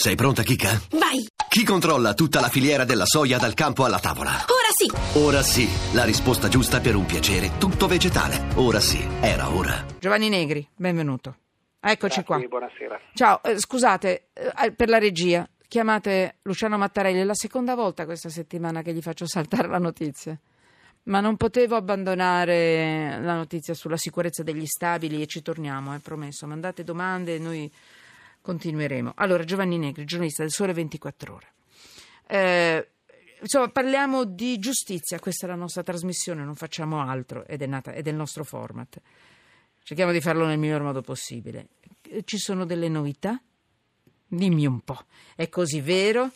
Sei 0.00 0.14
pronta, 0.14 0.44
Kika? 0.44 0.80
Vai! 0.92 1.26
Chi 1.48 1.64
controlla 1.64 2.14
tutta 2.14 2.38
la 2.38 2.48
filiera 2.48 2.84
della 2.84 3.04
soia 3.04 3.36
dal 3.36 3.54
campo 3.54 3.84
alla 3.84 3.98
tavola? 3.98 4.30
Ora 4.30 4.70
sì! 4.72 5.18
Ora 5.18 5.42
sì, 5.42 5.68
la 5.92 6.04
risposta 6.04 6.46
giusta 6.46 6.78
per 6.78 6.94
un 6.94 7.04
piacere 7.04 7.58
tutto 7.58 7.88
vegetale. 7.88 8.46
Ora 8.54 8.78
sì, 8.78 9.04
era 9.20 9.52
ora. 9.52 9.84
Giovanni 9.98 10.28
Negri, 10.28 10.64
benvenuto. 10.76 11.38
Eccoci 11.80 12.22
qua. 12.22 12.36
Grazie, 12.36 12.48
buonasera. 12.48 13.00
Ciao, 13.12 13.42
eh, 13.42 13.58
scusate, 13.58 14.28
eh, 14.34 14.70
per 14.70 14.88
la 14.88 14.98
regia, 14.98 15.48
chiamate 15.66 16.36
Luciano 16.42 16.78
Mattarelli, 16.78 17.18
è 17.18 17.24
la 17.24 17.34
seconda 17.34 17.74
volta 17.74 18.04
questa 18.04 18.28
settimana 18.28 18.82
che 18.82 18.92
gli 18.92 19.02
faccio 19.02 19.26
saltare 19.26 19.66
la 19.66 19.78
notizia. 19.78 20.38
Ma 21.06 21.18
non 21.18 21.36
potevo 21.36 21.74
abbandonare 21.74 23.18
la 23.20 23.34
notizia 23.34 23.74
sulla 23.74 23.96
sicurezza 23.96 24.44
degli 24.44 24.64
stabili 24.64 25.20
e 25.22 25.26
ci 25.26 25.42
torniamo, 25.42 25.92
è 25.92 25.98
promesso. 25.98 26.46
Mandate 26.46 26.84
domande 26.84 27.34
e 27.34 27.38
noi 27.40 27.72
continueremo. 28.40 29.12
Allora, 29.16 29.44
Giovanni 29.44 29.78
Negri, 29.78 30.04
giornalista 30.04 30.42
del 30.42 30.52
Sole 30.52 30.72
24 30.72 31.34
Ore. 31.34 31.52
Eh, 32.26 32.88
insomma, 33.40 33.68
parliamo 33.68 34.24
di 34.24 34.58
giustizia, 34.58 35.18
questa 35.18 35.46
è 35.46 35.48
la 35.48 35.54
nostra 35.54 35.82
trasmissione, 35.82 36.44
non 36.44 36.54
facciamo 36.54 37.00
altro 37.00 37.46
ed 37.46 37.62
è, 37.62 37.66
nata, 37.66 37.92
ed 37.92 38.06
è 38.06 38.10
il 38.10 38.16
nostro 38.16 38.44
format. 38.44 39.00
Cerchiamo 39.82 40.12
di 40.12 40.20
farlo 40.20 40.44
nel 40.44 40.58
miglior 40.58 40.82
modo 40.82 41.00
possibile. 41.00 41.68
Ci 42.24 42.38
sono 42.38 42.66
delle 42.66 42.88
novità? 42.88 43.40
Dimmi 44.26 44.66
un 44.66 44.80
po'. 44.80 45.04
È 45.34 45.48
così 45.48 45.80
vero? 45.80 46.30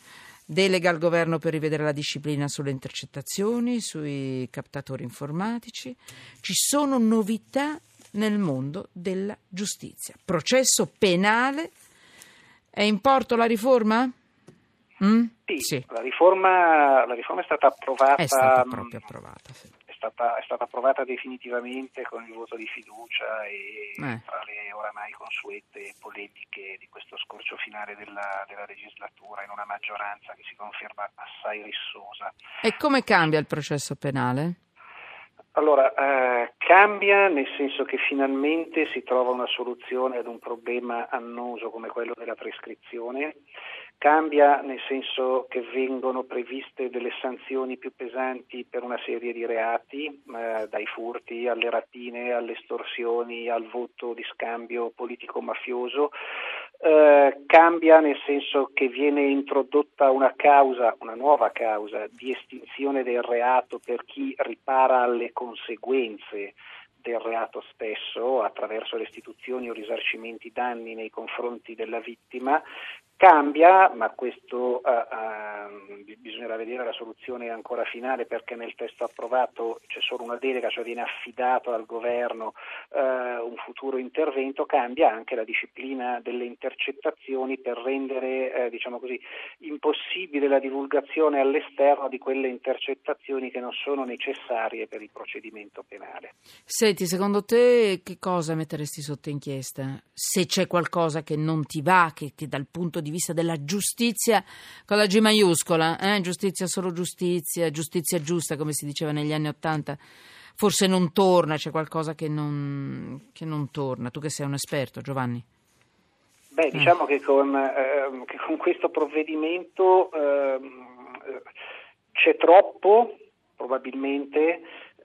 Delega 0.45 0.91
al 0.91 0.99
governo 0.99 1.39
per 1.39 1.53
rivedere 1.53 1.85
la 1.85 1.93
disciplina 1.93 2.49
sulle 2.49 2.71
intercettazioni, 2.71 3.81
sui 3.81 4.49
captatori 4.51 5.03
informatici. 5.03 5.95
Ci 6.41 6.53
sono 6.55 6.99
novità 6.99 7.79
nel 8.13 8.39
mondo 8.39 8.89
della 8.93 9.37
giustizia. 9.49 10.15
Processo 10.25 10.91
penale. 10.99 11.71
È 12.75 12.81
in 12.83 13.01
porto 13.03 13.37
la 13.37 13.45
riforma? 13.45 14.09
Mm? 15.05 15.25
Sì, 15.59 15.85
La, 15.91 16.01
riforma, 16.01 17.05
la 17.05 17.15
riforma 17.15 17.43
è 17.43 17.45
stata 17.45 17.67
approvata. 17.67 18.15
È 18.23 18.27
stata 18.27 18.65
mh, 18.65 18.71
proprio 18.71 18.99
approvata. 19.03 19.53
sì. 19.53 19.69
È 19.85 19.93
stata, 19.93 20.37
è 20.37 20.43
stata 20.45 20.65
approvata 20.65 21.05
definitivamente 21.05 22.03
con 22.03 22.25
il 22.25 22.33
voto 22.33 22.57
di 22.57 22.67
fiducia 22.67 23.45
e 23.45 23.93
Eh. 23.95 24.21
tra 24.25 24.41
le 24.47 24.73
oramai 24.73 25.13
consuete 25.13 25.95
polemiche 26.01 26.77
di 26.81 26.89
questo 26.89 27.17
scorcio 27.19 27.57
finale 27.57 27.95
della, 27.97 28.45
della 28.49 28.65
legislatura 28.67 29.45
in 29.45 29.51
una 29.51 29.65
maggioranza 29.67 30.33
che 30.35 30.43
si 30.49 30.55
conferma 30.57 31.11
assai 31.15 31.63
rissosa. 31.63 32.33
E 32.63 32.75
come 32.79 33.05
cambia 33.05 33.39
il 33.39 33.47
processo 33.47 33.95
penale? 33.97 34.55
Allora, 35.55 35.93
eh, 35.93 36.55
cambia 36.57 37.29
nel 37.29 37.47
senso 37.59 37.85
che 37.85 37.99
finalmente 37.99 38.87
si 38.93 39.03
trova 39.03 39.33
una 39.33 39.47
soluzione 39.47 40.17
ad 40.17 40.27
un 40.27 40.39
problema 40.39 41.09
annoso 41.11 41.69
come 41.69 41.89
quello 41.89 42.15
della 42.17 42.35
prescrizione, 42.35 43.37
cambia 44.03 44.61
nel 44.63 44.81
senso 44.89 45.47
che 45.49 45.61
vengono 45.73 46.25
previste 46.25 46.91
delle 46.91 47.13
sanzioni 47.21 47.77
più 47.77 47.93
pesanti 47.95 48.67
per 48.69 48.83
una 48.83 48.99
serie 49.05 49.33
di 49.33 49.47
reati, 49.47 50.07
eh, 50.07 50.67
dai 50.69 50.87
furti 50.87 51.47
alle 51.47 51.71
rapine, 51.71 52.33
alle 52.33 52.55
estorsioni, 52.55 53.49
al 53.49 53.65
voto 53.69 54.13
di 54.13 54.25
scambio 54.33 54.91
politico-mafioso. 54.93 56.11
Eh, 56.81 57.45
cambia 57.47 58.01
nel 58.01 58.19
senso 58.27 58.71
che 58.75 58.89
viene 58.89 59.23
introdotta 59.23 60.11
una 60.11 60.33
causa, 60.35 60.97
una 60.99 61.15
nuova 61.15 61.53
causa 61.53 62.09
di 62.11 62.33
estinzione 62.33 63.05
del 63.05 63.23
reato 63.23 63.79
per 63.79 64.05
chi 64.05 64.35
ripara 64.37 65.03
alle 65.03 65.31
conseguenze 65.33 66.55
del 67.03 67.21
reato 67.21 67.63
stesso 67.73 68.43
attraverso 68.43 68.97
restituzioni 68.97 69.69
o 69.69 69.75
risarcimenti 69.75 70.51
danni 70.53 70.95
nei 70.95 71.11
confronti 71.11 71.75
della 71.75 72.01
vittima. 72.01 72.63
Cambia, 73.17 73.89
ma 73.95 74.11
questo 74.11 74.83
eh, 74.83 74.91
eh, 74.91 76.17
bisognerà 76.17 76.57
vedere 76.57 76.85
la 76.85 76.93
soluzione 76.93 77.51
ancora 77.51 77.85
finale 77.85 78.27
perché 78.27 78.57
nel 78.57 78.75
testo 78.75 79.05
approvato 79.05 79.81
c'è 79.87 80.01
solo 80.01 80.25
una 80.25 80.37
delega, 80.37 80.71
cioè 80.71 80.83
viene 80.83 81.03
affidato 81.03 81.73
al 81.73 81.87
governo 81.87 82.55
eh, 82.95 83.39
un 83.41 83.57
futuro 83.65 83.99
intervento, 83.99 84.67
cambia 84.67 85.11
anche 85.11 85.35
la 85.35 85.45
disciplina 85.45 86.21
delle 86.21 86.45
intercettazioni 86.45 87.59
per 87.59 87.77
rendere 87.79 88.67
eh, 88.67 88.71
diciamo 88.71 88.99
così, 88.99 89.19
impossibile 89.59 90.49
la 90.49 90.59
divulgazione 90.59 91.41
all'esterno 91.41 92.09
di 92.09 92.19
quelle 92.19 92.49
intercettazioni 92.49 93.51
che 93.51 93.61
non 93.61 93.73
sono 93.73 94.05
necessarie 94.05 94.87
per 94.87 95.03
il 95.03 95.11
procedimento 95.13 95.85
penale. 95.87 96.35
Senti, 96.65 97.07
secondo 97.07 97.45
te 97.45 98.01
che 98.03 98.19
cosa 98.19 98.55
metteresti 98.55 99.01
sotto 99.01 99.31
inchiesta? 99.31 100.01
Se 100.13 100.47
c'è 100.47 100.67
qualcosa 100.67 101.23
che 101.23 101.37
non 101.37 101.65
ti 101.65 101.83
va, 101.83 102.13
che, 102.15 102.33
che 102.35 102.47
dal 102.47 102.67
punto 102.71 103.01
di 103.01 103.11
vista 103.11 103.33
della 103.33 103.65
giustizia, 103.65 104.45
con 104.85 104.97
la 104.97 105.07
G 105.07 105.19
maiuscola, 105.19 105.99
eh? 105.99 106.21
giustizia 106.21 106.67
solo 106.67 106.93
giustizia, 106.93 107.71
giustizia 107.71 108.21
giusta, 108.21 108.57
come 108.57 108.73
si 108.73 108.85
diceva 108.85 109.13
negli 109.13 109.33
anni 109.33 109.49
Ottanta, 109.49 109.97
forse 110.55 110.87
non 110.87 111.13
torna, 111.13 111.57
c'è 111.57 111.71
qualcosa 111.71 112.15
che 112.15 112.29
non, 112.29 113.31
che 113.33 113.45
non 113.45 113.71
torna. 113.71 114.11
Tu 114.11 114.21
che 114.21 114.31
sei 114.31 114.47
un 114.47 114.55
esperto, 114.55 115.01
Giovanni. 115.01 115.43
Beh, 116.53 116.71
diciamo 116.71 117.07
che 117.07 117.21
con, 117.23 117.55
ehm, 117.55 118.25
che 118.27 118.37
con 118.47 118.59
questo 118.59 118.91
provvedimento 118.91 120.11
eh, 120.13 120.61
c'è 122.13 122.37
troppo, 122.37 123.17
probabilmente, 123.57 124.61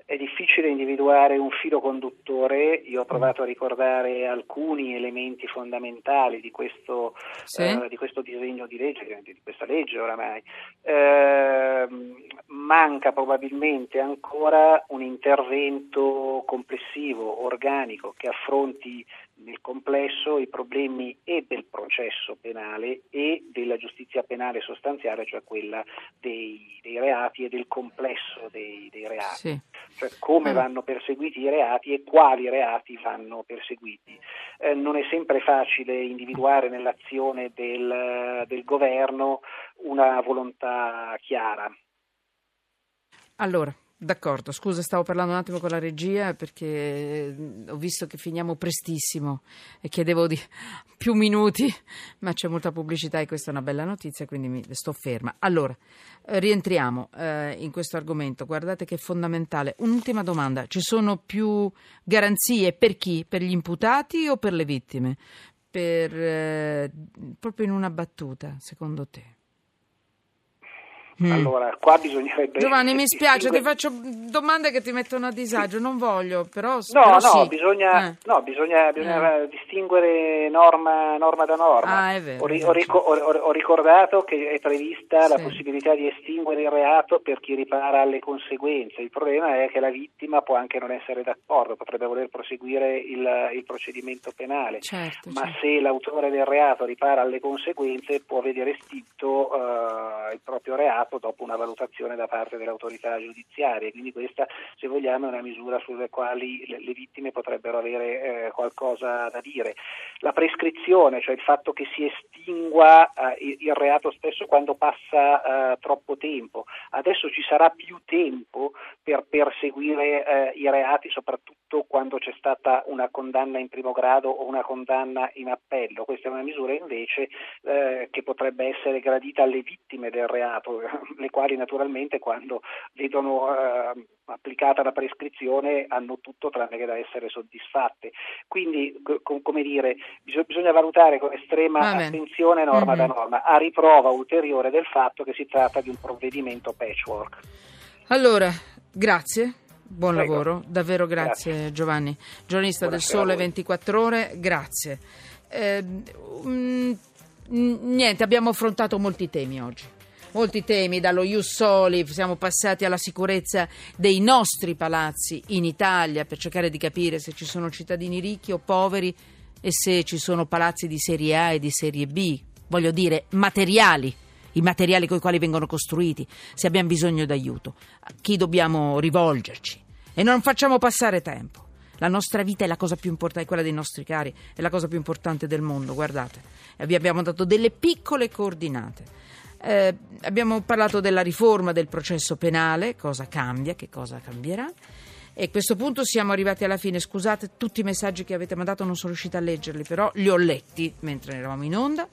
è 0.07 0.16
difficile 0.16 0.69
individuare 0.69 1.38
un 1.38 1.50
filo 1.51 1.81
conduttore, 1.81 2.75
io 2.75 3.01
ho 3.01 3.06
provato 3.06 3.41
a 3.41 3.45
ricordare 3.45 4.25
alcuni 4.25 4.95
elementi 4.95 5.45
fondamentali 5.47 6.40
di 6.40 6.50
questo, 6.50 7.13
Sì. 7.44 7.63
eh, 7.63 7.90
di 7.90 7.97
questo 7.97 8.22
disegno 8.22 8.68
di 8.68 8.78
legge, 8.78 9.19
di 9.22 9.35
questa 9.44 9.66
legge 9.66 10.00
oramai. 10.00 10.41
Ehm, 10.84 12.23
manca 12.47 13.12
probabilmente 13.12 14.00
ancora 14.00 14.81
un 14.88 15.01
intervento 15.01 16.41
complessivo, 16.45 17.44
organico, 17.44 18.13
che 18.16 18.29
affronti 18.29 19.06
nel 19.39 19.59
complesso 19.62 20.39
i 20.39 20.47
problemi 20.47 21.16
e 21.25 21.45
del 21.47 21.66
processo 21.66 22.38
penale 22.39 23.01
e 23.09 23.44
della 23.51 23.75
giustizia 23.78 24.24
penale 24.24 24.62
sostanziale, 24.62 25.25
cioè 25.25 25.44
quella 25.44 25.84
dei, 26.19 26.79
dei 26.81 26.97
reati 26.97 27.44
e 27.44 27.50
del 27.50 27.68
complesso 27.68 28.47
dei, 28.51 28.88
dei 28.89 29.06
reati 29.07 29.35
Sì. 29.35 29.59
Cioè 29.96 30.09
come 30.20 30.52
Mm. 30.52 30.56
vanno 30.56 30.81
perseguiti 30.84 31.40
i 31.40 31.50
reati 31.50 31.94
e 31.94 32.03
quali 32.03 32.50
reati 32.50 33.00
vanno 33.02 33.44
perseguiti. 33.46 34.20
Eh, 34.59 34.74
non 34.74 34.96
è 34.98 35.06
sempre 35.09 35.40
facile 35.40 36.02
individuare 36.03 36.70
nell'azione 36.70 37.52
del, 37.53 38.44
del 38.48 38.64
governo 38.64 39.42
una 39.84 40.20
volontà 40.22 41.16
chiara. 41.22 41.70
Allora, 43.38 43.74
d'accordo, 43.97 44.52
scusa, 44.52 44.84
stavo 44.84 45.02
parlando 45.02 45.31
un 45.31 45.40
attimo 45.40 45.59
con 45.59 45.69
la 45.69 45.80
regia 45.80 46.35
perché 46.35 46.66
eh, 46.66 47.35
ho 47.69 47.75
visto 47.75 48.06
che 48.06 48.18
finiamo 48.18 48.56
prestissimo 48.56 49.41
e 49.81 49.90
chiedevo 49.90 50.28
di 50.28 50.40
più 50.97 51.13
minuti, 51.13 51.74
ma 52.19 52.34
c'è 52.34 52.47
molta 52.47 52.72
pubblicità 52.72 53.19
e 53.19 53.25
questa 53.25 53.50
è 53.50 53.53
una 53.53 53.63
bella 53.63 53.84
notizia, 53.84 54.25
quindi 54.25 54.47
mi 54.47 54.63
sto 54.69 54.94
ferma. 54.94 55.36
Allora, 55.40 55.75
eh, 56.25 56.40
rientriamo 56.40 57.09
eh, 57.16 57.56
in 57.59 57.72
questo 57.72 57.97
argomento, 57.97 58.46
guardate 58.46 58.86
che 58.86 58.96
è 58.96 59.00
fondamentale. 59.00 59.75
Un'ultima 59.80 60.22
domanda, 60.22 60.68
ci 60.68 60.81
sono 60.81 61.18
più 61.18 61.69
garanzie 62.03 62.74
per 62.74 62.97
chi? 62.97 63.25
Per 63.28 63.41
gli 63.41 63.52
imputati 63.52 64.28
o 64.28 64.38
per 64.38 64.53
le 64.53 64.66
vittime? 64.66 65.18
Per, 65.69 66.13
eh, 66.13 66.91
proprio 67.40 67.66
in 67.66 67.72
una 67.72 67.90
battuta, 67.90 68.56
secondo 68.59 69.07
te? 69.07 69.37
Mm. 71.23 71.31
Allora, 71.31 71.75
qua 71.79 71.97
bisognerebbe... 71.97 72.59
Giovanni, 72.59 72.94
mi 72.94 73.07
spiace, 73.07 73.50
ti 73.50 73.61
faccio 73.61 73.91
domande 74.40 74.72
che 74.72 74.81
ti 74.81 74.92
mettono 74.92 75.28
a 75.28 75.31
disagio, 75.31 75.80
non 75.80 75.98
voglio, 75.98 76.46
però... 76.52 76.78
No, 76.94 77.03
no, 77.12 77.20
sì. 77.20 77.48
bisogna, 77.48 78.08
Eh. 78.09 78.16
no, 78.25 78.42
bisogna, 78.42 78.92
bisogna 78.92 79.46
distinguere 79.46 80.50
norma, 80.50 81.18
norma 81.18 81.46
da 81.46 81.56
norma. 81.56 81.98
Ah, 82.08 82.14
è 82.16 82.22
vero, 82.22 82.44
Ho, 82.44 82.48
ho 82.68 82.72
rico- 82.72 82.98
ho- 82.98 83.16
ho- 83.16 83.52
ricordato 83.52 84.22
che 84.22 84.50
è 84.52 84.60
prevista 84.60 85.28
la 85.28 85.38
Sì. 85.38 85.44
possibilità 85.44 85.94
di 85.95 86.07
estinguere 86.07 86.62
il 86.62 86.69
reato 86.69 87.19
per 87.19 87.39
chi 87.39 87.56
ripara 87.56 88.01
alle 88.01 88.19
conseguenze. 88.19 89.01
Il 89.01 89.10
problema 89.10 89.63
è 89.63 89.69
che 89.69 89.80
la 89.80 89.89
vittima 89.89 90.42
può 90.42 90.56
anche 90.56 90.80
non 90.80 90.92
essere 90.92 91.24
d'accordo, 91.24 91.75
potrebbe 91.75 92.06
voler 92.06 92.28
proseguire 92.30 92.98
il, 92.98 93.50
il 93.54 93.63
procedimento 93.63 94.31
penale. 94.36 94.81
Certo, 94.81 95.30
Ma 95.33 95.42
certo. 95.44 95.60
se 95.62 95.80
l'autore 95.80 96.30
del 96.30 96.45
reato 96.45 96.86
ripara 96.86 97.22
alle 97.22 97.40
conseguenze 97.40 98.22
può 98.25 98.42
vedere 98.42 98.72
estinto 98.72 99.54
eh, 99.54 100.33
il 100.33 100.40
proprio 100.44 100.75
reato 100.75 101.18
dopo 101.19 101.44
una 101.44 101.56
valutazione 101.56 102.16
da 102.16 102.28
parte 102.28 102.57
dell'autorità 102.57 103.19
giudiziaria. 103.19 103.90
Quindi 103.92 104.12
questa, 104.27 104.47
se 104.77 104.88
vogliamo, 104.88 105.25
è 105.25 105.29
una 105.29 105.41
misura 105.41 105.79
sulle 105.79 106.09
quali 106.09 106.65
le, 106.68 106.94
vittime 106.94 107.31
potrebbero 107.31 107.77
avere 107.77 108.45
eh, 108.45 108.51
qualcosa 108.51 109.29
da 109.29 109.39
dire. 109.41 109.75
La 110.19 110.33
prescrizione, 110.33 111.21
cioè 111.21 111.35
il 111.35 111.41
fatto 111.41 111.71
che 111.71 111.85
si 111.95 112.06
estingua 112.06 113.12
eh, 113.13 113.56
il 113.59 113.74
reato 113.74 114.12
stesso 114.12 114.45
quando 114.45 114.75
passa 114.75 115.71
eh, 115.71 115.77
troppo 115.79 116.18
tempo. 116.18 116.65
Adesso 116.91 117.29
ci 117.29 117.41
sarà 117.44 117.69
più 117.69 118.01
tempo 118.06 118.71
per 119.01 119.25
perseguire 119.29 120.25
eh, 120.25 120.51
i 120.57 120.69
reati, 120.69 121.09
soprattutto 121.09 121.85
quando 121.88 122.18
c'è 122.18 122.33
stata 122.38 122.83
una 122.88 123.09
condanna 123.09 123.59
in 123.59 123.69
primo 123.69 123.91
grado 123.91 124.30
o 124.30 124.45
una 124.45 124.62
condanna 124.62 125.30
in 125.35 125.50
appello. 125.50 126.03
Questa 126.03 126.27
è 126.27 126.31
una 126.31 126.44
misura 126.44 126.73
invece 126.73 127.30
eh, 127.63 128.07
che 128.12 128.23
potrebbe 128.23 128.75
essere 128.75 129.00
gradita 129.00 129.44
alle 129.44 129.62
vittime 129.62 130.09
del 130.09 130.27
reato, 130.27 130.81
le 131.18 131.30
quali 131.30 131.56
naturalmente 131.56 132.19
quando 132.19 132.62
vedono 132.94 133.56
eh, 133.56 134.06
applicata 134.33 134.83
la 134.83 134.91
prescrizione 134.91 135.85
hanno 135.88 136.19
tutto 136.21 136.50
tranne 136.50 136.77
che 136.77 136.85
da 136.85 136.97
essere 136.97 137.29
soddisfatte. 137.29 138.12
Quindi, 138.47 139.00
co- 139.03 139.41
come 139.41 139.62
dire, 139.62 139.95
bisog- 140.21 140.45
bisogna 140.45 140.71
valutare 140.71 141.19
con 141.19 141.33
estrema 141.33 141.79
Amen. 141.79 142.07
attenzione 142.07 142.63
norma 142.63 142.95
mm-hmm. 142.95 143.07
da 143.07 143.13
norma, 143.13 143.44
a 143.44 143.57
riprova 143.57 144.09
ulteriore 144.09 144.69
del 144.69 144.85
fatto 144.85 145.24
che 145.24 145.33
si 145.33 145.45
tratta 145.45 145.81
di 145.81 145.89
un 145.89 145.97
provvedimento 146.00 146.74
patchwork. 146.74 147.39
Allora, 148.07 148.51
grazie. 148.91 149.53
Buon 149.89 150.15
Prego. 150.15 150.31
lavoro, 150.31 150.63
davvero 150.68 151.07
grazie, 151.07 151.51
grazie. 151.51 151.71
Giovanni. 151.71 152.18
Giornalista 152.45 152.88
del 152.88 153.00
Sole 153.00 153.38
24 153.38 154.01
Ore, 154.01 154.31
grazie. 154.35 155.00
Eh, 155.50 155.81
mh, 155.81 156.50
mm, 156.50 156.94
niente, 157.95 158.23
abbiamo 158.23 158.50
affrontato 158.50 159.00
molti 159.00 159.30
temi 159.30 159.62
oggi 159.62 159.95
molti 160.31 160.63
temi, 160.63 161.00
dallo 161.00 161.24
Ius 161.24 161.53
Soli 161.53 162.06
siamo 162.07 162.35
passati 162.35 162.85
alla 162.85 162.97
sicurezza 162.97 163.68
dei 163.95 164.19
nostri 164.19 164.75
palazzi 164.75 165.41
in 165.47 165.65
Italia 165.65 166.25
per 166.25 166.38
cercare 166.38 166.69
di 166.69 166.77
capire 166.77 167.19
se 167.19 167.33
ci 167.33 167.45
sono 167.45 167.69
cittadini 167.69 168.19
ricchi 168.19 168.51
o 168.51 168.57
poveri 168.57 169.15
e 169.59 169.69
se 169.71 170.03
ci 170.03 170.18
sono 170.18 170.45
palazzi 170.45 170.88
di 170.88 171.00
serie 171.00 171.38
A 171.38 171.51
e 171.51 171.59
di 171.59 171.71
serie 171.71 172.07
B, 172.07 172.39
voglio 172.68 172.91
dire 172.91 173.25
materiali 173.29 174.13
i 174.53 174.62
materiali 174.62 175.07
con 175.07 175.18
i 175.18 175.19
quali 175.21 175.39
vengono 175.39 175.68
costruiti, 175.68 176.25
se 176.56 176.68
abbiamo 176.68 176.88
bisogno 176.88 177.25
d'aiuto, 177.25 177.75
a 178.00 178.12
chi 178.19 178.38
dobbiamo 178.38 179.00
rivolgerci 179.00 179.80
e 180.13 180.23
non 180.23 180.41
facciamo 180.41 180.80
passare 180.80 181.21
tempo. 181.21 181.65
La 182.00 182.07
nostra 182.07 182.44
vita 182.44 182.63
è 182.63 182.68
la 182.68 182.77
cosa 182.77 182.95
più 182.95 183.09
importante, 183.09 183.47
quella 183.47 183.63
dei 183.63 183.71
nostri 183.71 184.03
cari, 184.03 184.33
è 184.56 184.62
la 184.62 184.69
cosa 184.69 184.88
più 184.88 184.97
importante 184.97 185.47
del 185.47 185.62
mondo, 185.62 185.95
guardate. 185.95 186.41
E 186.75 186.85
vi 186.85 186.94
abbiamo 186.94 187.23
dato 187.23 187.44
delle 187.44 187.71
piccole 187.71 188.30
coordinate. 188.30 189.03
Eh, 189.59 189.98
abbiamo 190.21 190.62
parlato 190.62 191.00
della 191.00 191.21
riforma 191.21 191.71
del 191.71 191.88
processo 191.88 192.36
penale, 192.36 192.95
cosa 192.95 193.27
cambia, 193.27 193.75
che 193.75 193.89
cosa 193.89 194.19
cambierà. 194.24 194.71
E 195.33 195.44
a 195.44 195.50
questo 195.50 195.75
punto 195.75 196.04
siamo 196.04 196.31
arrivati 196.31 196.63
alla 196.63 196.77
fine. 196.77 197.00
Scusate, 197.00 197.51
tutti 197.57 197.81
i 197.81 197.83
messaggi 197.83 198.24
che 198.24 198.33
avete 198.33 198.56
mandato 198.56 198.83
non 198.83 198.95
sono 198.95 199.12
riuscita 199.12 199.38
a 199.38 199.42
leggerli, 199.42 199.83
però 199.83 200.09
li 200.15 200.30
ho 200.30 200.38
letti 200.38 200.92
mentre 201.01 201.36
eravamo 201.36 201.63
in 201.63 201.75
onda. 201.75 202.07